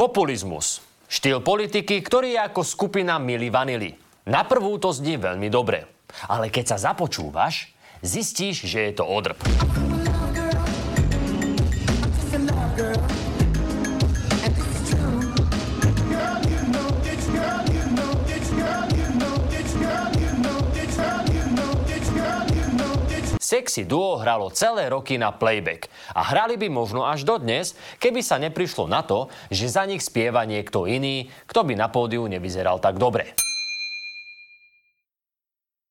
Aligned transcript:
populizmus. 0.00 0.80
Štýl 1.12 1.44
politiky, 1.44 2.00
ktorý 2.00 2.32
je 2.32 2.40
ako 2.40 2.64
skupina 2.64 3.20
Mili 3.20 3.52
Vanily. 3.52 3.92
Na 4.32 4.48
prvú 4.48 4.80
to 4.80 4.96
znie 4.96 5.20
veľmi 5.20 5.52
dobre. 5.52 5.84
Ale 6.24 6.48
keď 6.48 6.72
sa 6.72 6.88
započúvaš, 6.88 7.68
zistíš, 8.00 8.64
že 8.64 8.88
je 8.88 8.92
to 8.96 9.04
odrb. 9.04 9.36
Sexy 23.50 23.82
duo 23.82 24.14
hralo 24.22 24.46
celé 24.54 24.86
roky 24.86 25.18
na 25.18 25.34
playback 25.34 25.90
a 26.14 26.22
hrali 26.22 26.54
by 26.54 26.70
možno 26.70 27.02
až 27.02 27.26
dodnes, 27.26 27.74
keby 27.98 28.22
sa 28.22 28.38
neprišlo 28.38 28.86
na 28.86 29.02
to, 29.02 29.26
že 29.50 29.66
za 29.66 29.82
nich 29.90 30.06
spieva 30.06 30.46
niekto 30.46 30.86
iný, 30.86 31.26
kto 31.50 31.66
by 31.66 31.74
na 31.74 31.90
pódiu 31.90 32.30
nevyzeral 32.30 32.78
tak 32.78 33.02
dobre. 33.02 33.34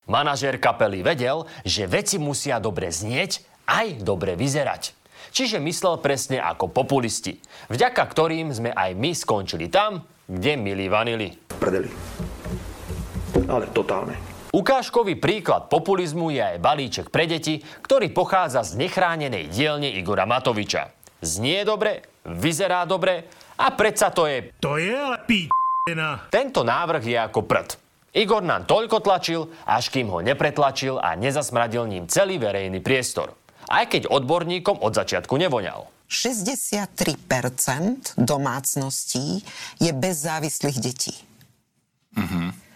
Manažér 0.08 0.55
kapely 0.55 1.04
vedel, 1.04 1.44
že 1.68 1.84
veci 1.84 2.16
musia 2.16 2.63
dobre 2.63 2.95
znieť 2.95 3.44
aj 3.68 4.07
dobre 4.07 4.40
vyzerať. 4.40 4.96
Čiže 5.35 5.60
myslel 5.60 5.99
presne 5.99 6.40
ako 6.40 6.71
populisti, 6.71 7.44
vďaka 7.68 8.07
ktorým 8.07 8.55
sme 8.55 8.71
aj 8.71 8.96
my 8.96 9.12
skončili 9.12 9.68
tam, 9.68 10.07
kde 10.32 10.55
milí 10.55 10.88
vanili. 10.88 11.35
Prdeli. 11.60 11.91
Ale 13.52 13.68
totálne. 13.76 14.28
Ukážkový 14.49 15.21
príklad 15.21 15.70
populizmu 15.70 16.34
je 16.34 16.41
aj 16.41 16.57
balíček 16.57 17.13
pre 17.13 17.30
deti, 17.30 17.62
ktorý 17.85 18.09
pochádza 18.09 18.66
z 18.66 18.81
nechránenej 18.81 19.46
dielne 19.54 19.93
Igora 19.93 20.26
Matoviča. 20.26 20.90
Znie 21.21 21.62
dobre, 21.62 22.01
vyzerá 22.26 22.82
dobre 22.90 23.29
a 23.62 23.70
predsa 23.77 24.10
to 24.10 24.26
je... 24.26 24.49
To 24.57 24.82
je 24.82 24.90
ale 24.90 25.21
p***na. 25.29 26.26
Tento 26.34 26.65
návrh 26.65 27.04
je 27.05 27.18
ako 27.21 27.46
prd. 27.46 27.77
Igor 28.18 28.41
nám 28.41 28.65
toľko 28.65 29.05
tlačil, 29.05 29.54
až 29.70 29.93
kým 29.93 30.10
ho 30.10 30.26
nepretlačil 30.26 30.98
a 30.98 31.13
nezasmradil 31.13 31.85
ním 31.85 32.10
celý 32.10 32.41
verejný 32.41 32.82
priestor. 32.82 33.38
Aj 33.70 33.85
keď 33.85 34.10
odborníkom 34.10 34.82
od 34.82 34.98
začiatku 34.98 35.38
nevoňal. 35.38 35.85
63% 36.10 38.18
domácností 38.18 39.45
je 39.77 39.91
bez 39.93 40.26
závislých 40.26 40.77
detí. 40.82 41.13
Mm-hmm 42.18 42.70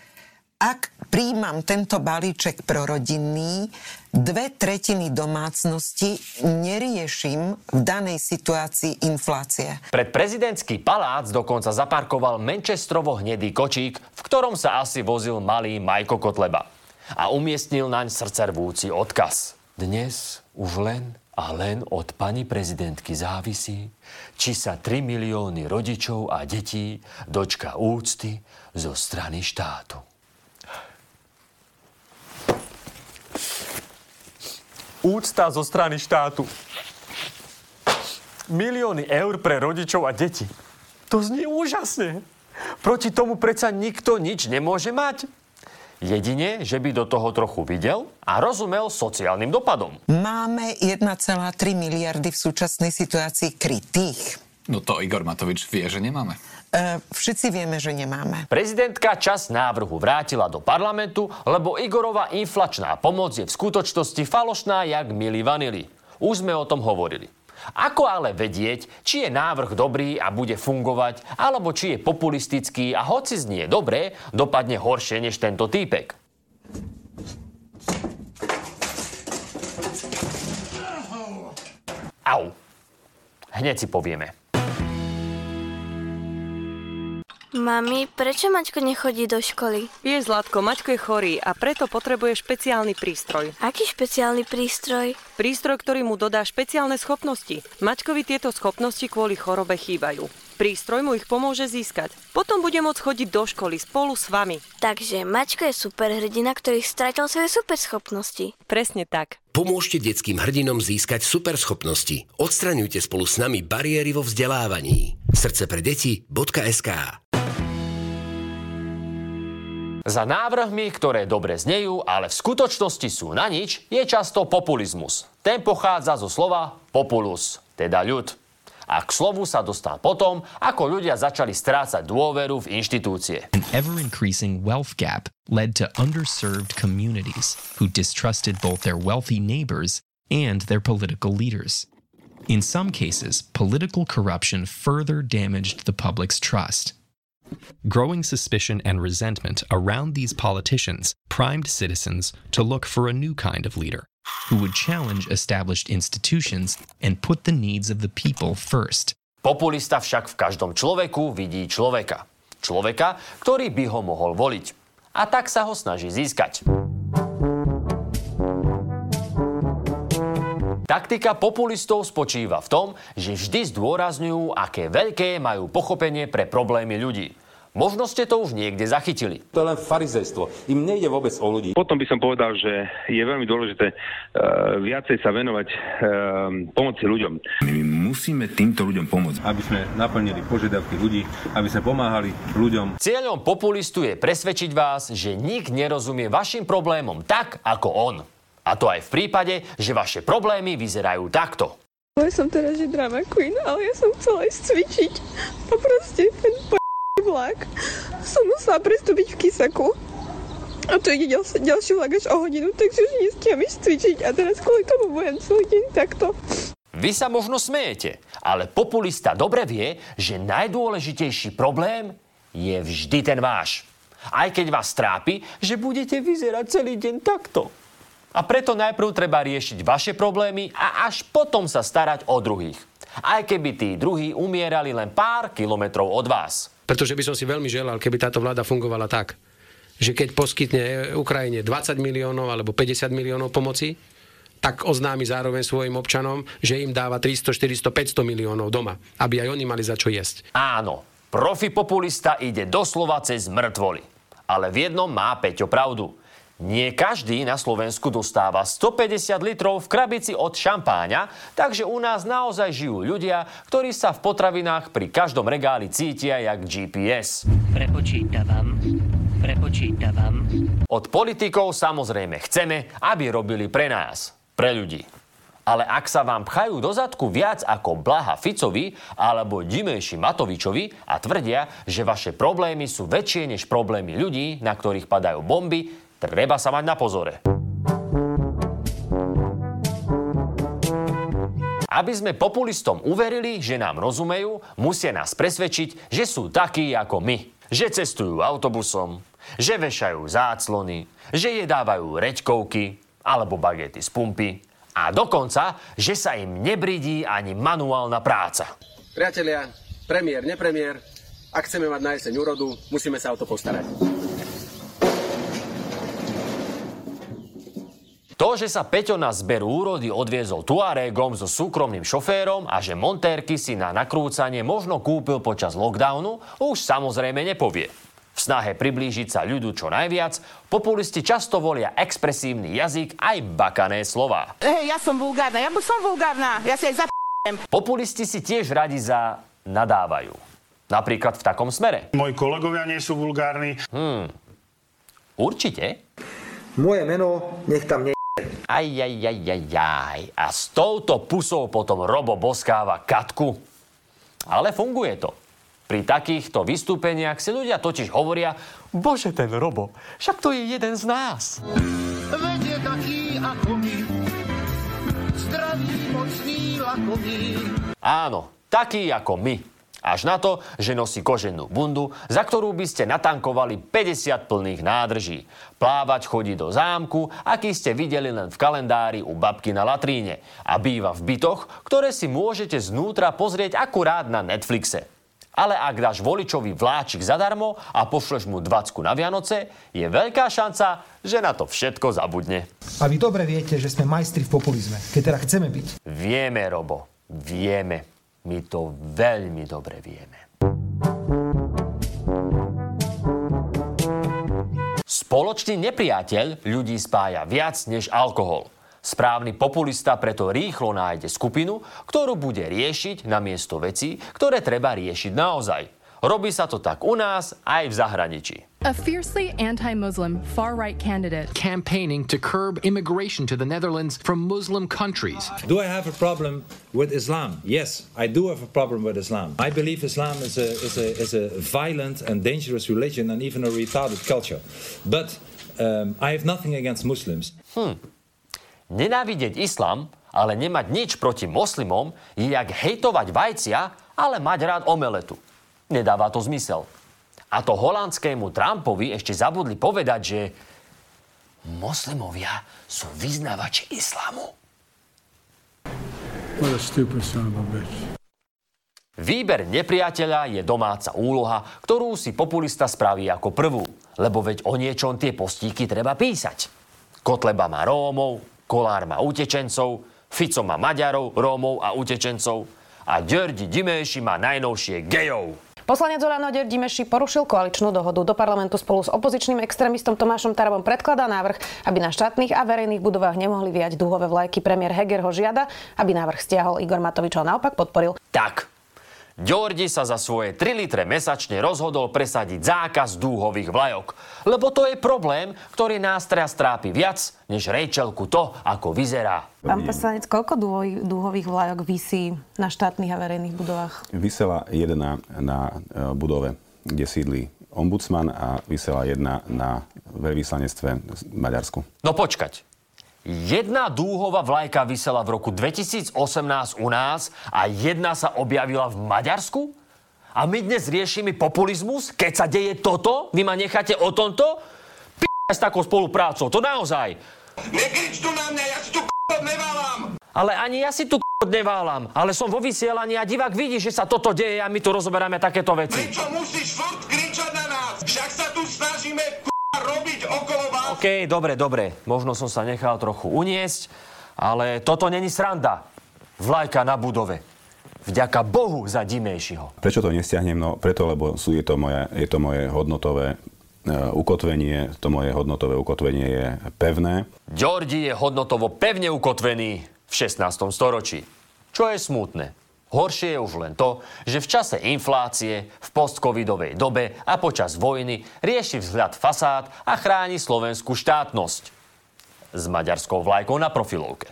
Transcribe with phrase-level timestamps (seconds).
[0.64, 3.69] ak príjmam tento balíček prorodinný,
[4.09, 9.78] dve tretiny domácnosti neriešim v danej situácii inflácie.
[9.94, 16.17] Pred prezidentský palác dokonca zaparkoval Manchesterovo hnedý kočík, v ktorom sa asi vozil malý Majko
[16.17, 16.66] Kotleba.
[17.14, 19.53] A umiestnil naň srdcervúci odkaz.
[19.78, 23.86] Dnes už len a len od pani prezidentky závisí,
[24.34, 26.97] či sa 3 milióny rodičov a detí
[27.30, 28.41] dočka úcty
[28.73, 30.12] zo strany štátu.
[35.04, 36.48] Úcta zo strany štátu.
[38.48, 40.47] Milióny eur pre rodičov a deti.
[41.12, 42.24] To znie úžasne.
[42.80, 45.28] Proti tomu predsa nikto nič nemôže mať.
[46.03, 50.00] Jedine, že by do toho trochu videl a rozumel sociálnym dopadom.
[50.12, 51.00] Máme 1,3
[51.75, 54.40] miliardy v súčasnej situácii krytých.
[54.72, 56.40] No to Igor Matovič vie, že nemáme.
[56.73, 58.50] E, všetci vieme, že nemáme.
[58.50, 65.13] Prezidentka čas návrhu vrátila do parlamentu, lebo Igorova inflačná pomoc je v skutočnosti falošná jak
[65.13, 65.85] milý vanily.
[66.17, 67.29] Už sme o tom hovorili.
[67.78, 73.06] Ako ale vedieť, či je návrh dobrý a bude fungovať, alebo či je populistický a
[73.06, 76.17] hoci znie dobré, dopadne horšie než tento týpek?
[82.25, 82.50] Au.
[83.53, 84.43] Hneď si povieme.
[87.53, 89.86] Mami, prečo Maťko nechodí do školy?
[90.02, 93.53] Je Zlatko, Maťko je chorý a preto potrebuje špeciálny prístroj.
[93.62, 95.14] Aký špeciálny prístroj?
[95.38, 97.62] Prístroj, ktorý mu dodá špeciálne schopnosti.
[97.78, 100.25] Maťkovi tieto schopnosti kvôli chorobe chýbajú.
[100.58, 102.09] Prístroj mu ich pomôže získať.
[102.34, 104.58] Potom bude môcť chodiť do školy spolu s vami.
[104.81, 108.58] Takže Maťko je superhrdina, ktorý stratil svoje superschopnosti.
[108.66, 109.38] Presne tak.
[109.53, 112.25] Pomôžte detským hrdinom získať superschopnosti.
[112.42, 115.22] Odstraňujte spolu s nami bariéry vo vzdelávaní.
[115.30, 117.22] Srdcepredeti.sk
[120.03, 125.31] Za návrhmi, ktoré dobre znejú, ale v skutočnosti sú na nič, je často populizmus.
[125.40, 128.36] Ten pochádza zo slova populus, teda ľud.
[128.84, 133.47] A k slovu sa dostal potom, ako ľudia začali strácať dôveru v inštitúcie.
[133.56, 140.68] An ever-increasing wealth gap led to underserved communities who distrusted both their wealthy neighbors and
[140.68, 141.88] their political leaders.
[142.52, 146.92] In some cases, political corruption further damaged the public's trust.
[147.88, 153.66] Growing suspicion and resentment around these politicians primed citizens to look for a new kind
[153.66, 154.06] of leader
[154.50, 159.16] who would challenge established institutions and put the needs of the people first.
[159.44, 162.24] Populista však v každom človeku vidí človeka.
[162.63, 164.66] Človeka, ktorý by ho mohol voliť.
[165.19, 166.63] A tak sa ho snaží získať.
[170.83, 172.88] Taktika populistov spočíva v tom,
[173.19, 177.36] že vždy zdôrazňujú, aké veľké majú pochopenie pre problémy ľudí.
[177.74, 179.42] Možno ste to už niekde zachytili.
[179.50, 180.70] To je len farizejstvo.
[180.70, 181.74] Im nejde vôbec o ľudí.
[181.74, 185.78] Potom by som povedal, že je veľmi dôležité uh, viacej sa venovať uh,
[186.70, 187.34] pomoci ľuďom.
[187.66, 189.42] My musíme týmto ľuďom pomôcť.
[189.42, 191.25] Aby sme naplnili požiadavky ľudí,
[191.58, 193.02] aby sme pomáhali ľuďom.
[193.02, 198.16] Cieľom populistu je presvedčiť vás, že nik nerozumie vašim problémom tak, ako on.
[198.70, 201.81] A to aj v prípade, že vaše problémy vyzerajú takto.
[202.22, 205.14] Ja som teraz že drama queen, ale ja som chcela ísť cvičiť.
[205.74, 206.54] A proste ten
[207.33, 207.65] vlak
[208.21, 209.89] som musela prestúpiť v Kisaku.
[210.91, 214.30] A to ide ďal, ďalší vlak až o hodinu, takže už nestíham ísť cvičiť a
[214.35, 216.38] teraz kvôli tomu budem celý deň takto.
[216.94, 222.13] Vy sa možno smejete, ale populista dobre vie, že najdôležitejší problém
[222.53, 223.88] je vždy ten váš.
[224.29, 227.74] Aj keď vás trápi, že budete vyzerať celý deň takto.
[228.33, 232.77] A preto najprv treba riešiť vaše problémy a až potom sa starať o druhých.
[233.21, 236.73] Aj keby tí druhí umierali len pár kilometrov od vás.
[236.83, 239.39] Pretože by som si veľmi želal, keby táto vláda fungovala tak,
[239.97, 240.83] že keď poskytne
[241.15, 243.95] Ukrajine 20 miliónov alebo 50 miliónov pomoci,
[244.63, 249.51] tak oznámi zároveň svojim občanom, že im dáva 300, 400, 500 miliónov doma, aby aj
[249.51, 250.47] oni mali za čo jesť.
[250.56, 254.00] Áno, profi populista ide doslova cez mŕtvoly.
[254.47, 256.15] Ale v jednom má Peťo pravdu.
[256.61, 261.25] Nie každý na Slovensku dostáva 150 litrov v krabici od šampáňa,
[261.57, 266.61] takže u nás naozaj žijú ľudia, ktorí sa v potravinách pri každom regáli cítia jak
[266.61, 267.50] GPS.
[267.73, 268.77] Prepočítavam.
[269.41, 270.45] Prepočítavam.
[270.85, 275.01] Od politikov samozrejme chceme, aby robili pre nás, pre ľudí.
[275.63, 281.17] Ale ak sa vám pchajú do zadku viac ako Blaha Ficovi alebo Dimejši Matovičovi a
[281.23, 286.72] tvrdia, že vaše problémy sú väčšie než problémy ľudí, na ktorých padajú bomby, Treba sa
[286.72, 287.44] mať na pozore.
[291.94, 297.38] Aby sme populistom uverili, že nám rozumejú, musia nás presvedčiť, že sú takí ako my.
[297.70, 299.22] Že cestujú autobusom,
[299.60, 304.50] že vešajú záclony, že jedávajú reďkovky alebo bagety z pumpy
[304.94, 308.78] a dokonca, že sa im nebridí ani manuálna práca.
[309.14, 309.70] Priatelia,
[310.10, 310.98] premiér, nepremiér,
[311.54, 314.12] ak chceme mať na jeseň úrodu, musíme sa o to postarať.
[318.33, 323.62] To, že sa Peťo na zber úrody odviezol Tuaregom so súkromným šoférom a že montérky
[323.62, 327.94] si na nakrúcanie možno kúpil počas lockdownu, už samozrejme nepovie.
[328.33, 334.57] V snahe priblížiť sa ľudu čo najviac, populisti často volia expresívny jazyk aj bakané slova.
[334.65, 337.09] Hej, ja som vulgárna, ja som vulgárna, ja si aj zap...
[337.69, 340.33] Populisti si tiež radi za nadávajú.
[340.89, 342.09] Napríklad v takom smere.
[342.18, 343.77] Moji kolegovia nie sú vulgárni.
[343.94, 344.33] Hmm.
[345.38, 346.01] Určite?
[346.81, 348.18] Moje meno nech tam nie
[348.74, 350.21] aj, aj, aj, aj, aj.
[350.33, 353.53] A s touto pusou potom Robo boskáva Katku.
[354.50, 355.31] Ale funguje to.
[355.85, 358.57] Pri takýchto vystúpeniach si ľudia totiž hovoria,
[358.89, 361.62] bože ten Robo, však to je jeden z nás.
[362.33, 363.97] Veď je taký ako my,
[365.38, 367.39] zdravý, mocný, lakomý.
[368.01, 369.73] Áno, taký ako my.
[370.03, 375.47] Až na to, že nosí koženú bundu, za ktorú by ste natankovali 50 plných nádrží.
[375.79, 380.44] Plávať chodí do zámku, aký ste videli len v kalendári u babky na latríne.
[380.67, 385.07] A býva v bytoch, ktoré si môžete znútra pozrieť akurát na Netflixe.
[385.53, 391.05] Ale ak dáš voličovi vláčik zadarmo a pošleš mu 20 na Vianoce, je veľká šanca,
[391.21, 392.65] že na to všetko zabudne.
[393.00, 395.88] A vy dobre viete, že sme majstri v populizme, keď teda chceme byť.
[396.09, 398.12] Vieme, Robo, vieme.
[398.44, 400.51] My to veľmi dobre vieme.
[405.07, 408.68] Spoločný nepriateľ ľudí spája viac než alkohol.
[409.00, 415.31] Správny populista preto rýchlo nájde skupinu, ktorú bude riešiť na miesto vecí, ktoré treba riešiť
[415.31, 415.84] naozaj.
[416.24, 418.57] Robí sa to tak u nás aj v zahraničí.
[418.83, 425.48] A fiercely anti-Muslim far-right candidate campaigning to curb immigration to the Netherlands from Muslim countries.
[425.67, 427.62] Do I have a problem with Islam?
[427.63, 429.55] Yes, I do have a problem with Islam.
[429.58, 433.63] I believe Islam is a, is a, is a violent and dangerous religion and even
[433.63, 434.60] a retarded culture.
[435.05, 435.39] But
[435.79, 437.55] um, I have nothing against Muslims.
[437.79, 437.96] Hm.
[438.91, 443.79] Nenávidieť islam, ale nemať nič proti moslimom, je jak hejtovať vajcia,
[444.19, 445.39] ale mať rád omeletu.
[445.88, 446.84] Nedáva to zmysel.
[447.53, 450.41] A to holandskému Trumpovi ešte zabudli povedať, že
[451.77, 454.57] moslimovia sú vyznávači islamu.
[459.13, 463.86] Výber nepriateľa je domáca úloha, ktorú si populista spraví ako prvú,
[464.17, 466.74] lebo veď o niečom tie postíky treba písať.
[467.22, 470.01] Kotleba má Rómov, Kolár má utečencov,
[470.33, 472.65] Fico má Maďarov, Rómov a utečencov
[473.05, 475.53] a Ďördi Dimejši má najnovšie gejov.
[475.84, 478.24] Poslanec Olano Dimeši porušil koaličnú dohodu.
[478.24, 483.04] Do parlamentu spolu s opozičným extrémistom Tomášom Tarabom predkladá návrh, aby na štátnych a verejných
[483.04, 484.63] budovách nemohli viať dúhové vlajky.
[484.63, 485.68] Premiér Heger ho žiada,
[486.00, 486.80] aby návrh stiahol.
[486.80, 488.16] Igor Matovič ho naopak podporil.
[488.32, 488.73] Tak,
[489.34, 494.13] Ďordi sa za svoje 3 litre mesačne rozhodol presadiť zákaz dúhových vlajok.
[494.46, 497.18] Lebo to je problém, ktorý nás teraz trápi viac,
[497.50, 499.50] než Rejčelku to, ako vyzerá.
[499.66, 500.54] Pán poslanec, koľko
[501.02, 504.06] dúhových vlajok vysí na štátnych a verejných budovách?
[504.13, 506.54] Vysela jedna na e, budove,
[506.86, 507.42] kde sídli
[507.74, 509.82] ombudsman a vysela jedna na
[510.13, 511.82] veľvyslanectve v Maďarsku.
[512.06, 512.62] No počkať.
[513.24, 516.12] Jedna dúhová vlajka vysela v roku 2018
[516.75, 519.72] u nás a jedna sa objavila v Maďarsku?
[520.36, 523.32] A my dnes riešime populizmus, keď sa deje toto?
[523.32, 524.60] Vy ma necháte o tomto?
[525.15, 527.15] P*** s takou spoluprácou, to naozaj.
[527.72, 530.00] Nekrič tu na mňa, ja si tu k***o neválam.
[530.36, 533.96] Ale ani ja si tu k***o neválam, ale som vo vysielaní a divák vidí, že
[533.96, 536.12] sa toto deje a my tu rozoberáme takéto veci.
[536.12, 538.03] Prečo musíš furt kričať na nás?
[538.03, 539.52] Však sa tu snažíme
[540.24, 540.86] robiť okolo vás.
[540.96, 541.84] OK, dobre, dobre.
[542.08, 543.92] Možno som sa nechal trochu uniesť,
[544.39, 545.84] ale toto není sranda.
[546.39, 547.44] Vlajka na budove.
[548.03, 549.80] Vďaka Bohu za Dimejšiho.
[549.80, 550.60] Prečo to nestiahnem?
[550.60, 555.32] No preto, lebo sú, je, to moje, je to moje hodnotové uh, ukotvenie, to moje
[555.32, 557.24] hodnotové ukotvenie je pevné.
[557.48, 560.68] Ďordi je hodnotovo pevne ukotvený v 16.
[560.75, 561.24] storočí.
[561.72, 562.51] Čo je smutné?
[562.93, 568.21] Horšie je už len to, že v čase inflácie, v postcovidovej dobe a počas vojny
[568.45, 571.73] rieši vzhľad fasád a chráni slovenskú štátnosť.
[572.53, 574.29] S maďarskou vlajkou na profilovke.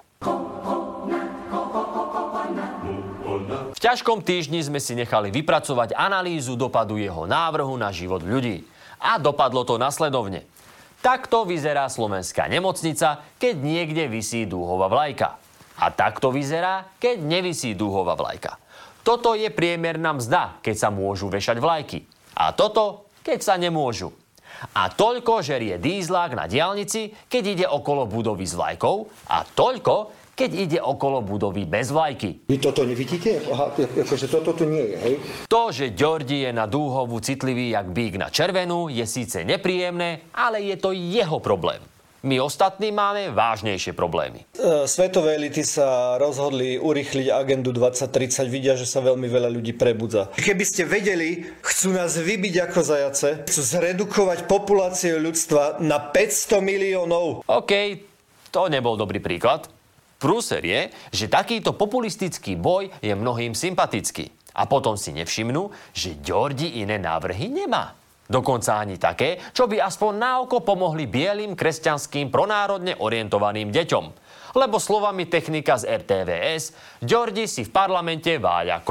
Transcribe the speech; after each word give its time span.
V 3.73 3.79
ťažkom 3.81 4.21
týždni 4.21 4.61
sme 4.61 4.77
si 4.77 4.93
nechali 4.93 5.33
vypracovať 5.33 5.97
analýzu 5.97 6.53
dopadu 6.53 7.01
jeho 7.01 7.25
návrhu 7.25 7.73
na 7.81 7.89
život 7.89 8.21
ľudí. 8.21 8.61
A 9.01 9.17
dopadlo 9.17 9.65
to 9.65 9.81
nasledovne. 9.81 10.45
Takto 11.01 11.49
vyzerá 11.49 11.89
slovenská 11.89 12.45
nemocnica, 12.45 13.25
keď 13.41 13.55
niekde 13.57 14.05
vysí 14.05 14.45
dúhová 14.45 14.85
vlajka. 14.85 15.40
A 15.81 15.89
takto 15.89 16.29
vyzerá, 16.29 16.85
keď 17.01 17.25
nevisí 17.25 17.73
dúhová 17.73 18.13
vlajka. 18.13 18.61
Toto 19.01 19.33
je 19.33 19.49
priemerná 19.49 20.13
mzda, 20.13 20.61
keď 20.61 20.75
sa 20.77 20.89
môžu 20.93 21.25
vešať 21.33 21.57
vlajky. 21.57 22.05
A 22.37 22.53
toto, 22.53 23.09
keď 23.25 23.39
sa 23.41 23.55
nemôžu. 23.57 24.13
A 24.77 24.93
toľko 24.93 25.41
žerie 25.41 25.81
dízlák 25.81 26.37
na 26.37 26.45
diálnici, 26.45 27.09
keď 27.25 27.43
ide 27.49 27.65
okolo 27.65 28.05
budovy 28.05 28.45
s 28.45 28.53
vlajkou 28.53 29.09
a 29.33 29.41
toľko, 29.41 30.13
keď 30.37 30.51
ide 30.53 30.79
okolo 30.81 31.25
budovy 31.25 31.65
bez 31.65 31.89
vlajky. 31.89 32.45
Vy 32.45 32.57
toto 32.61 32.85
nevidíte? 32.85 33.41
Aha, 33.49 33.73
akože 33.77 34.25
toto 34.29 34.53
tu 34.53 34.69
nie 34.69 34.93
je, 34.93 34.97
hej? 34.97 35.15
To, 35.49 35.73
že 35.73 35.97
Ďordi 35.97 36.45
je 36.45 36.51
na 36.53 36.69
dúhovú 36.69 37.17
citlivý 37.21 37.73
jak 37.73 37.89
bík 37.89 38.21
na 38.21 38.29
červenú, 38.29 38.89
je 38.89 39.05
síce 39.05 39.41
nepríjemné, 39.41 40.29
ale 40.33 40.61
je 40.61 40.77
to 40.77 40.93
jeho 40.93 41.41
problém. 41.41 41.81
My 42.21 42.37
ostatní 42.37 42.93
máme 42.93 43.33
vážnejšie 43.33 43.97
problémy. 43.97 44.45
E, 44.53 44.85
Svetové 44.85 45.41
elity 45.41 45.65
sa 45.65 46.21
rozhodli 46.21 46.77
urychliť 46.77 47.33
agendu 47.33 47.73
2030, 47.73 48.45
vidia, 48.45 48.77
že 48.77 48.85
sa 48.85 49.01
veľmi 49.01 49.25
veľa 49.25 49.49
ľudí 49.49 49.73
prebudza. 49.73 50.29
Keby 50.37 50.61
ste 50.61 50.85
vedeli, 50.85 51.49
chcú 51.65 51.97
nás 51.97 52.13
vybiť 52.13 52.69
ako 52.69 52.79
zajace, 52.85 53.27
chcú 53.49 53.61
zredukovať 53.65 54.45
populáciu 54.45 55.17
ľudstva 55.17 55.81
na 55.81 55.97
500 55.97 56.61
miliónov. 56.61 57.41
OK, 57.49 57.73
to 58.53 58.69
nebol 58.69 58.93
dobrý 58.93 59.17
príklad. 59.17 59.65
Prúser 60.21 60.61
je, 60.61 60.93
že 61.09 61.25
takýto 61.25 61.73
populistický 61.73 62.53
boj 62.53 62.93
je 63.01 63.17
mnohým 63.17 63.57
sympatický. 63.57 64.29
A 64.53 64.69
potom 64.69 64.93
si 64.93 65.09
nevšimnú, 65.09 65.73
že 65.89 66.21
Ďordi 66.21 66.85
iné 66.85 67.01
návrhy 67.01 67.49
nemá. 67.49 67.97
Dokonca 68.31 68.79
ani 68.79 68.95
také, 68.95 69.43
čo 69.51 69.67
by 69.67 69.83
aspoň 69.83 70.13
na 70.15 70.39
oko 70.39 70.63
pomohli 70.63 71.03
bielým 71.03 71.51
kresťanským 71.51 72.31
pronárodne 72.31 72.95
orientovaným 72.95 73.75
deťom. 73.75 74.05
Lebo 74.55 74.79
slovami 74.79 75.27
technika 75.27 75.75
z 75.75 75.99
RTVS, 75.99 76.63
Ďordi 77.03 77.43
si 77.43 77.67
v 77.67 77.71
parlamente 77.75 78.39
váľa 78.39 78.87
k***. 78.87 78.89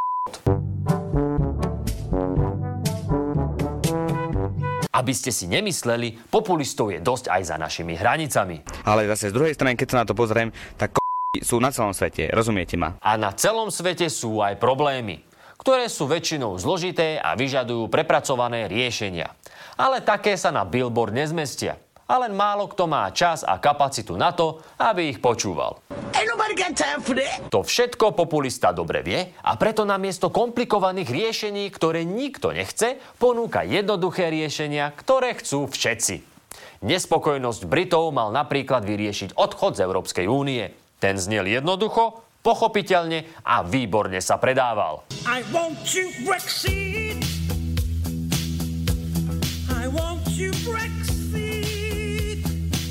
Aby 4.93 5.13
ste 5.17 5.33
si 5.33 5.49
nemysleli, 5.49 6.21
populistov 6.29 6.93
je 6.93 7.01
dosť 7.01 7.33
aj 7.33 7.43
za 7.49 7.57
našimi 7.57 7.97
hranicami. 7.97 8.85
Ale 8.85 9.09
zase 9.09 9.33
z 9.33 9.37
druhej 9.41 9.57
strany, 9.57 9.73
keď 9.73 9.89
sa 9.89 10.01
na 10.05 10.07
to 10.09 10.13
pozriem, 10.13 10.53
tak 10.77 10.93
k***y 10.93 11.41
sú 11.41 11.57
na 11.65 11.73
celom 11.73 11.97
svete, 11.97 12.29
rozumiete 12.29 12.77
ma? 12.77 13.01
A 13.01 13.17
na 13.17 13.33
celom 13.33 13.73
svete 13.73 14.13
sú 14.13 14.45
aj 14.45 14.61
problémy, 14.61 15.25
ktoré 15.61 15.93
sú 15.93 16.09
väčšinou 16.09 16.57
zložité 16.57 17.21
a 17.21 17.37
vyžadujú 17.37 17.93
prepracované 17.93 18.65
riešenia. 18.65 19.37
Ale 19.77 20.01
také 20.01 20.41
sa 20.41 20.49
na 20.49 20.65
billboard 20.65 21.13
nezmestia. 21.13 21.77
A 22.11 22.19
len 22.27 22.35
málo 22.35 22.67
kto 22.67 22.91
má 22.91 23.07
čas 23.15 23.47
a 23.47 23.61
kapacitu 23.63 24.19
na 24.19 24.35
to, 24.35 24.59
aby 24.83 25.15
ich 25.15 25.23
počúval. 25.23 25.79
To 27.55 27.61
všetko 27.63 28.19
populista 28.19 28.75
dobre 28.75 29.07
vie 29.07 29.31
a 29.47 29.55
preto 29.55 29.87
namiesto 29.87 30.27
komplikovaných 30.27 31.07
riešení, 31.07 31.71
ktoré 31.71 32.03
nikto 32.03 32.51
nechce, 32.51 32.99
ponúka 33.23 33.63
jednoduché 33.63 34.27
riešenia, 34.27 34.91
ktoré 34.99 35.39
chcú 35.39 35.71
všetci. 35.71 36.27
Nespokojnosť 36.83 37.63
Britov 37.71 38.11
mal 38.11 38.35
napríklad 38.35 38.83
vyriešiť 38.83 39.39
odchod 39.39 39.79
z 39.79 39.85
Európskej 39.87 40.27
únie. 40.27 40.73
Ten 40.99 41.15
znel 41.15 41.47
jednoducho, 41.47 42.27
pochopiteľne 42.41 43.45
a 43.45 43.63
výborne 43.65 44.21
sa 44.21 44.41
predával. 44.41 45.05
I 45.29 45.45
want 45.53 45.81
you 45.93 46.09
Brexit. 46.25 47.21
I 49.73 49.89
want 49.89 50.25
you 50.33 50.53
Brexit. 50.65 51.11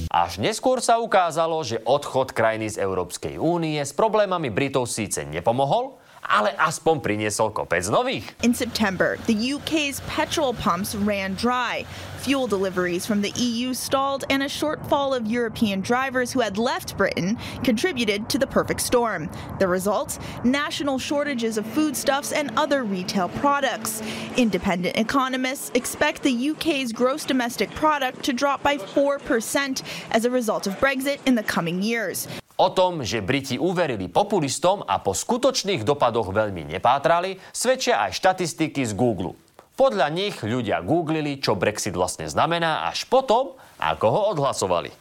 Až 0.10 0.42
neskôr 0.42 0.82
sa 0.82 0.98
ukázalo, 0.98 1.62
že 1.62 1.86
odchod 1.86 2.34
krajiny 2.34 2.74
z 2.74 2.82
Európskej 2.82 3.38
únie 3.38 3.78
s 3.78 3.94
problémami 3.94 4.50
Britov 4.50 4.90
síce 4.90 5.22
nepomohol, 5.22 6.02
ale 6.28 6.56
aspoň 6.58 7.02
priniesol 7.02 7.54
kopec 7.54 7.88
nových. 7.90 8.36
In 8.44 8.54
September, 8.54 9.18
the 9.28 9.54
UK's 9.54 10.02
petrol 10.08 10.54
pumps 10.54 10.96
ran 10.96 11.34
dry. 11.36 11.86
Fuel 12.20 12.48
deliveries 12.48 13.06
from 13.06 13.22
the 13.22 13.32
EU 13.38 13.74
stalled, 13.74 14.26
and 14.30 14.44
a 14.44 14.48
shortfall 14.48 15.16
of 15.16 15.26
European 15.26 15.80
drivers 15.80 16.32
who 16.32 16.42
had 16.42 16.58
left 16.58 16.98
Britain 16.98 17.38
contributed 17.64 18.30
to 18.30 18.38
the 18.38 18.48
perfect 18.48 18.82
storm. 18.82 19.30
The 19.60 19.68
result? 19.68 20.20
National 20.44 21.00
shortages 21.00 21.58
of 21.58 21.66
foodstuffs 21.66 22.34
and 22.34 22.52
other 22.58 22.84
retail 22.84 23.30
products. 23.40 24.02
Independent 24.36 24.98
economists 24.98 25.72
expect 25.74 26.24
the 26.24 26.50
UK's 26.50 26.92
gross 26.92 27.24
domestic 27.24 27.72
product 27.72 28.24
to 28.24 28.34
drop 28.34 28.62
by 28.62 28.78
4% 28.78 29.84
as 30.12 30.26
a 30.26 30.30
result 30.30 30.68
of 30.68 30.74
Brexit 30.80 31.20
in 31.26 31.36
the 31.36 31.44
coming 31.44 31.82
years. 31.82 32.28
O 32.60 32.76
tom, 32.76 33.08
že 33.08 33.24
Briti 33.24 33.56
uverili 33.56 34.12
populistom 34.12 34.84
a 34.84 35.00
po 35.00 35.16
skutočných 35.16 35.88
dopadoch 35.88 36.36
veľmi 36.36 36.68
nepátrali, 36.68 37.40
svedčia 37.56 38.04
aj 38.04 38.20
štatistiky 38.20 38.84
z 38.84 38.92
Google. 39.00 39.32
Podľa 39.80 40.12
nich 40.12 40.36
ľudia 40.44 40.84
googlili, 40.84 41.40
čo 41.40 41.56
Brexit 41.56 41.96
vlastne 41.96 42.28
znamená 42.28 42.84
až 42.92 43.08
potom, 43.08 43.56
ako 43.80 44.06
ho 44.12 44.22
odhlasovali. 44.36 44.92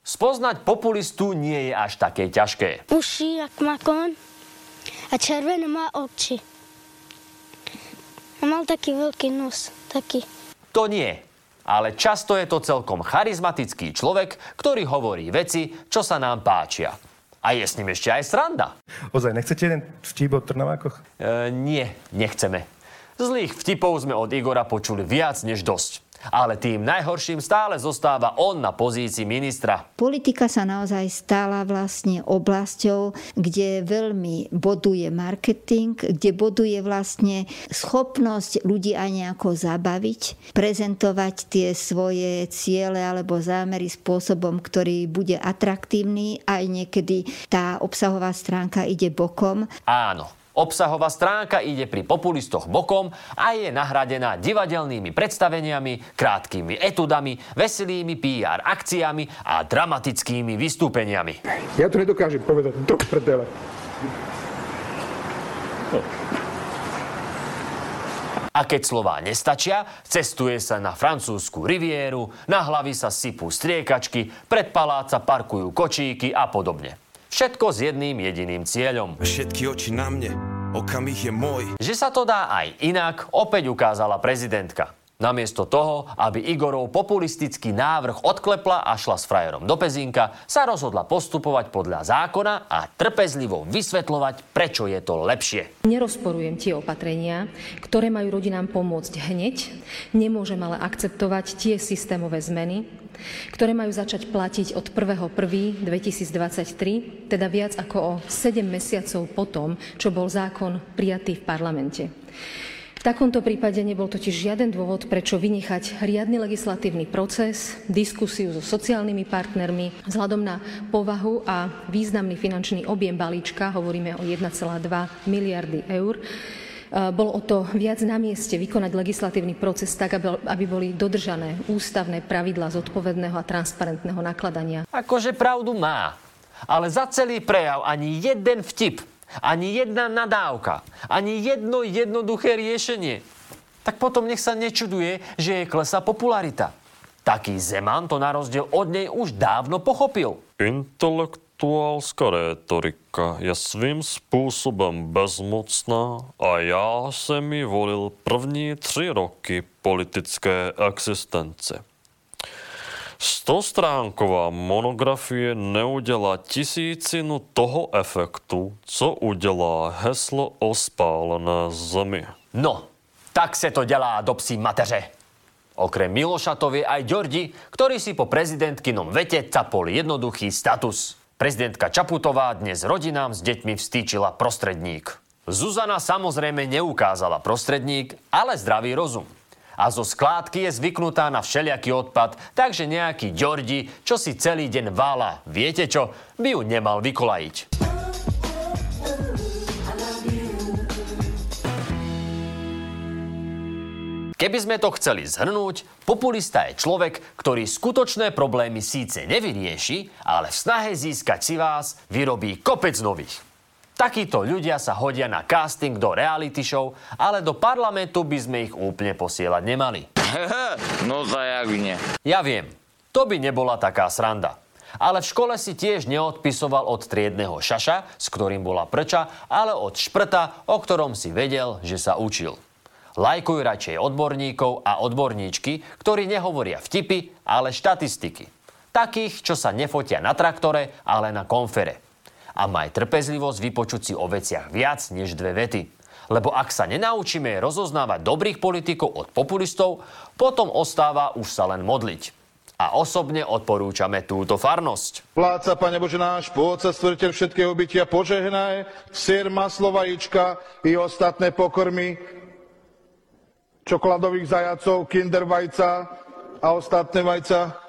Spoznať 0.00 0.64
populistu 0.64 1.36
nie 1.36 1.68
je 1.68 1.72
až 1.76 1.92
také 2.00 2.32
ťažké. 2.32 2.88
Uši, 2.88 3.44
jak 3.44 3.52
má 3.60 3.76
kon 3.76 4.16
a 5.12 5.14
červené 5.20 5.68
má 5.68 5.92
oči. 5.92 6.57
A 8.38 8.46
mal 8.46 8.62
taký 8.62 8.94
veľký 8.94 9.34
nos, 9.34 9.74
taký. 9.90 10.22
To 10.70 10.86
nie. 10.86 11.18
Ale 11.68 11.92
často 11.98 12.32
je 12.38 12.48
to 12.48 12.64
celkom 12.64 13.04
charizmatický 13.04 13.92
človek, 13.92 14.40
ktorý 14.56 14.88
hovorí 14.88 15.28
veci, 15.28 15.68
čo 15.92 16.00
sa 16.00 16.16
nám 16.16 16.40
páčia. 16.40 16.96
A 17.44 17.52
je 17.52 17.62
s 17.62 17.76
ním 17.76 17.92
ešte 17.92 18.08
aj 18.08 18.24
sranda. 18.24 18.74
Ozaj, 19.12 19.36
nechcete 19.36 19.62
jeden 19.68 19.82
vtip 20.00 20.32
o 20.32 20.40
Trnavákoch? 20.40 20.96
E, 21.20 21.52
nie, 21.52 21.86
nechceme. 22.10 22.64
Zlých 23.18 23.52
vtipov 23.52 23.98
sme 24.00 24.14
od 24.14 24.30
Igora 24.30 24.62
počuli 24.64 25.02
viac 25.02 25.42
než 25.42 25.66
dosť. 25.66 26.07
Ale 26.28 26.58
tým 26.58 26.82
najhorším 26.82 27.38
stále 27.38 27.78
zostáva 27.78 28.34
on 28.36 28.58
na 28.58 28.74
pozícii 28.74 29.22
ministra. 29.22 29.86
Politika 29.94 30.50
sa 30.50 30.66
naozaj 30.66 31.06
stala 31.10 31.62
vlastne 31.62 32.26
oblasťou, 32.26 33.14
kde 33.38 33.86
veľmi 33.86 34.50
boduje 34.50 35.06
marketing, 35.14 35.94
kde 35.94 36.30
boduje 36.34 36.78
vlastne 36.82 37.46
schopnosť 37.70 38.66
ľudí 38.66 38.98
aj 38.98 39.10
nejako 39.14 39.54
zabaviť, 39.54 40.52
prezentovať 40.54 41.36
tie 41.48 41.68
svoje 41.72 42.46
ciele 42.50 42.98
alebo 42.98 43.38
zámery 43.38 43.86
spôsobom, 43.86 44.58
ktorý 44.58 45.06
bude 45.06 45.38
atraktívny, 45.38 46.42
aj 46.44 46.62
niekedy 46.66 47.26
tá 47.46 47.78
obsahová 47.78 48.34
stránka 48.34 48.84
ide 48.84 49.08
bokom. 49.08 49.64
Áno, 49.86 50.37
Obsahová 50.58 51.06
stránka 51.06 51.62
ide 51.62 51.86
pri 51.86 52.02
populistoch 52.02 52.66
bokom 52.66 53.14
a 53.38 53.54
je 53.54 53.70
nahradená 53.70 54.42
divadelnými 54.42 55.14
predstaveniami, 55.14 56.18
krátkými 56.18 56.74
etudami, 56.82 57.38
veselými 57.54 58.18
PR 58.18 58.66
akciami 58.66 59.46
a 59.46 59.62
dramatickými 59.62 60.58
vystúpeniami. 60.58 61.46
Ja 61.78 61.86
to 61.86 62.02
nedokážem 62.02 62.42
povedať, 62.42 62.74
to 62.90 62.98
prdele. 63.06 63.46
A 68.50 68.66
keď 68.66 68.82
slová 68.82 69.22
nestačia, 69.22 69.86
cestuje 70.02 70.58
sa 70.58 70.82
na 70.82 70.90
francúzsku 70.98 71.62
rivieru, 71.62 72.26
na 72.50 72.66
hlavy 72.66 72.90
sa 72.98 73.14
sypú 73.14 73.46
striekačky, 73.54 74.26
pred 74.50 74.74
paláca 74.74 75.22
parkujú 75.22 75.70
kočíky 75.70 76.34
a 76.34 76.50
podobne. 76.50 77.07
Všetko 77.28 77.76
s 77.76 77.84
jedným 77.84 78.24
jediným 78.24 78.64
cieľom. 78.64 79.20
Všetky 79.20 79.68
oči 79.68 79.92
na 79.92 80.08
mne, 80.08 80.32
okamih 80.72 81.28
je 81.28 81.28
môj. 81.28 81.64
Že 81.76 81.94
sa 81.94 82.08
to 82.08 82.24
dá 82.24 82.48
aj 82.48 82.80
inak, 82.80 83.28
opäť 83.36 83.68
ukázala 83.68 84.16
prezidentka. 84.16 84.96
Namiesto 85.20 85.66
toho, 85.68 86.08
aby 86.14 86.40
Igorov 86.40 86.88
populistický 86.88 87.74
návrh 87.74 88.22
odklepla 88.22 88.86
a 88.86 88.94
šla 88.96 89.18
s 89.18 89.28
frajerom 89.28 89.66
do 89.68 89.76
Pezínka, 89.76 90.40
sa 90.48 90.64
rozhodla 90.64 91.04
postupovať 91.04 91.68
podľa 91.68 92.06
zákona 92.06 92.70
a 92.70 92.86
trpezlivo 92.86 93.66
vysvetľovať, 93.66 94.54
prečo 94.54 94.88
je 94.88 95.02
to 95.02 95.20
lepšie. 95.20 95.84
Nerozporujem 95.84 96.56
tie 96.56 96.72
opatrenia, 96.78 97.50
ktoré 97.82 98.14
majú 98.14 98.40
rodinám 98.40 98.70
pomôcť 98.70 99.18
hneď. 99.28 99.68
Nemôžem 100.14 100.62
ale 100.62 100.80
akceptovať 100.80 101.46
tie 101.60 101.74
systémové 101.82 102.38
zmeny, 102.38 102.86
ktoré 103.52 103.74
majú 103.74 103.92
začať 103.92 104.26
platiť 104.30 104.74
od 104.74 104.90
1.1.2023, 104.90 107.28
teda 107.28 107.48
viac 107.50 107.76
ako 107.76 107.98
o 107.98 108.20
7 108.24 108.64
mesiacov 108.64 109.28
potom, 109.32 109.76
čo 110.00 110.10
bol 110.10 110.28
zákon 110.30 110.80
prijatý 110.94 111.34
v 111.38 111.44
parlamente. 111.44 112.10
V 112.98 113.06
takomto 113.06 113.46
prípade 113.46 113.78
nebol 113.86 114.10
totiž 114.10 114.34
žiaden 114.34 114.74
dôvod, 114.74 115.06
prečo 115.06 115.38
vynechať 115.38 116.02
riadny 116.02 116.42
legislatívny 116.42 117.06
proces, 117.06 117.78
diskusiu 117.86 118.50
so 118.50 118.58
sociálnymi 118.58 119.22
partnermi 119.22 120.02
vzhľadom 120.02 120.42
na 120.42 120.58
povahu 120.90 121.46
a 121.46 121.70
významný 121.94 122.34
finančný 122.34 122.90
objem 122.90 123.14
balíčka, 123.14 123.70
hovoríme 123.70 124.18
o 124.18 124.26
1,2 124.26 124.50
miliardy 125.30 125.86
eur, 125.86 126.18
bol 126.92 127.28
o 127.32 127.40
to 127.44 127.68
viac 127.76 128.00
na 128.04 128.16
mieste 128.16 128.56
vykonať 128.56 128.92
legislatívny 128.96 129.54
proces 129.54 129.92
tak, 129.94 130.16
aby 130.22 130.64
boli 130.64 130.96
dodržané 130.96 131.60
ústavné 131.68 132.24
pravidlá 132.24 132.72
zodpovedného 132.72 133.36
a 133.36 133.44
transparentného 133.44 134.20
nakladania. 134.20 134.88
Akože 134.88 135.36
pravdu 135.36 135.76
má, 135.76 136.16
ale 136.64 136.88
za 136.88 137.06
celý 137.08 137.44
prejav 137.44 137.84
ani 137.84 138.18
jeden 138.18 138.64
vtip 138.64 139.04
ani 139.42 139.76
jedna 139.76 140.08
nadávka, 140.08 140.80
ani 141.04 141.44
jedno 141.44 141.84
jednoduché 141.84 142.56
riešenie. 142.56 143.20
Tak 143.84 144.00
potom 144.00 144.24
nech 144.24 144.40
sa 144.40 144.56
nečuduje, 144.56 145.20
že 145.36 145.64
je 145.64 145.70
klesa 145.70 146.00
popularita. 146.00 146.72
Taký 147.24 147.60
Zeman 147.60 148.08
to 148.08 148.16
na 148.16 148.32
rozdiel 148.32 148.64
od 148.72 148.88
nej 148.88 149.08
už 149.08 149.36
dávno 149.36 149.84
pochopil. 149.84 150.40
Intelektuálska 150.56 151.47
rétorika 152.30 153.36
je 153.38 153.54
svým 153.54 154.02
způsobem 154.02 155.12
bezmocná 155.12 156.18
a 156.38 156.58
já 156.58 157.06
jsem 157.10 157.52
ji 157.52 157.64
volil 157.64 158.12
první 158.24 158.76
tři 158.76 159.08
roky 159.08 159.62
politické 159.82 160.72
existence. 160.88 161.84
Stostránková 163.18 164.50
monografie 164.50 165.54
neudělá 165.54 166.36
tisícinu 166.36 167.42
toho 167.52 167.90
efektu, 167.90 168.78
co 168.84 169.12
udělá 169.12 169.90
heslo 169.90 170.52
o 170.58 170.74
spálené 170.74 171.70
zemi. 171.70 172.26
No, 172.54 172.86
tak 173.32 173.56
se 173.56 173.70
to 173.70 173.84
dělá 173.84 174.20
do 174.20 174.34
psí 174.34 174.58
mateře. 174.58 175.10
Okrem 175.78 176.10
Milošatovi 176.10 176.82
aj 176.82 177.06
Ďordi, 177.06 177.54
ktorý 177.70 178.02
si 178.02 178.10
po 178.10 178.26
prezidentkynom 178.26 179.14
vete 179.14 179.46
capol 179.46 179.86
jednoduchý 179.86 180.50
status. 180.50 181.14
Prezidentka 181.38 181.86
Čaputová 181.86 182.50
dnes 182.58 182.82
rodinám 182.82 183.30
s 183.30 183.46
deťmi 183.46 183.78
vstýčila 183.78 184.34
prostredník. 184.34 185.22
Zuzana 185.46 186.02
samozrejme 186.02 186.66
neukázala 186.66 187.38
prostredník, 187.38 188.18
ale 188.34 188.58
zdravý 188.58 188.98
rozum 188.98 189.22
a 189.78 189.86
zo 189.94 190.02
skládky 190.02 190.66
je 190.66 190.74
zvyknutá 190.82 191.30
na 191.30 191.38
všelijaký 191.38 191.94
odpad, 191.94 192.34
takže 192.58 192.90
nejaký 192.90 193.30
ďordi, 193.30 193.86
čo 194.02 194.18
si 194.18 194.34
celý 194.34 194.66
deň 194.66 194.90
vála, 194.90 195.38
viete 195.46 195.86
čo, 195.86 196.10
by 196.42 196.58
ju 196.58 196.60
nemal 196.66 196.98
vykolajiť. 196.98 197.86
Keby 204.38 204.54
sme 204.62 204.78
to 204.78 204.94
chceli 204.94 205.26
zhrnúť, 205.26 206.06
populista 206.06 206.70
je 206.70 206.78
človek, 206.78 207.18
ktorý 207.42 207.66
skutočné 207.66 208.30
problémy 208.30 208.78
síce 208.78 209.26
nevyrieši, 209.26 210.14
ale 210.22 210.54
v 210.54 210.60
snahe 210.62 210.94
získať 210.94 211.42
si 211.42 211.58
vás 211.58 211.98
vyrobí 212.06 212.62
kopec 212.62 212.94
nových. 213.02 213.34
Takíto 213.98 214.46
ľudia 214.46 214.78
sa 214.78 214.94
hodia 214.94 215.26
na 215.26 215.42
casting 215.42 215.98
do 215.98 216.14
reality 216.14 216.62
show, 216.62 216.94
ale 217.18 217.42
do 217.42 217.58
parlamentu 217.58 218.22
by 218.22 218.38
sme 218.38 218.58
ich 218.70 218.74
úplne 218.78 219.18
posielať 219.18 219.62
nemali. 219.66 220.06
no 221.10 221.26
zajak 221.26 221.66
nie. 221.74 221.98
Ja 222.22 222.38
viem, 222.46 222.70
to 223.10 223.26
by 223.26 223.42
nebola 223.42 223.74
taká 223.74 224.06
sranda. 224.06 224.62
Ale 225.02 225.18
v 225.18 225.34
škole 225.34 225.58
si 225.58 225.74
tiež 225.74 226.06
neodpisoval 226.06 226.86
od 226.86 227.10
triedného 227.10 227.58
šaša, 227.58 228.06
s 228.14 228.30
ktorým 228.30 228.62
bola 228.62 228.86
prča, 228.86 229.50
ale 229.50 229.74
od 229.74 229.98
šprta, 229.98 230.62
o 230.70 230.78
ktorom 230.78 231.18
si 231.18 231.34
vedel, 231.34 231.82
že 231.82 231.98
sa 231.98 232.14
učil. 232.14 232.54
Lajkuj 233.18 233.66
radšej 233.66 233.96
odborníkov 233.98 234.86
a 234.86 235.02
odborníčky, 235.02 235.82
ktorí 235.98 236.30
nehovoria 236.30 236.78
vtipy, 236.78 237.34
ale 237.42 237.74
štatistiky. 237.74 238.46
Takých, 238.94 239.42
čo 239.42 239.58
sa 239.58 239.74
nefotia 239.74 240.22
na 240.22 240.38
traktore, 240.38 240.94
ale 241.02 241.34
na 241.34 241.42
konfere 241.42 242.08
a 242.58 242.66
maj 242.66 242.90
trpezlivosť 242.90 243.58
vypočuť 243.62 244.00
si 244.02 244.12
o 244.18 244.26
veciach 244.26 244.74
viac 244.74 244.98
než 245.14 245.38
dve 245.38 245.54
vety. 245.54 245.82
Lebo 246.28 246.52
ak 246.52 246.68
sa 246.74 246.84
nenaučíme 246.84 247.56
rozoznávať 247.62 248.20
dobrých 248.20 248.58
politikov 248.60 249.14
od 249.16 249.28
populistov, 249.32 250.04
potom 250.36 250.68
ostáva 250.68 251.32
už 251.38 251.46
sa 251.48 251.70
len 251.70 251.86
modliť. 251.86 252.36
A 252.78 252.94
osobne 252.94 253.42
odporúčame 253.42 254.22
túto 254.22 254.54
farnosť. 254.54 255.34
Pláca, 255.34 255.74
Pane 255.74 255.98
Bože 255.98 256.20
náš, 256.20 256.52
pôvodca, 256.54 256.94
stvoriteľ 256.94 257.30
všetkého 257.34 257.72
bytia, 257.74 258.06
požehnaj, 258.06 258.86
sier, 259.10 259.50
maslo, 259.50 259.90
vajíčka 259.90 260.62
i 260.86 260.94
ostatné 260.94 261.50
pokormy, 261.50 262.20
čokoládových 263.88 264.48
zajacov, 264.48 265.08
kinder 265.08 265.48
vajca 265.48 266.04
a 266.60 266.68
ostatné 266.76 267.24
vajca 267.24 267.87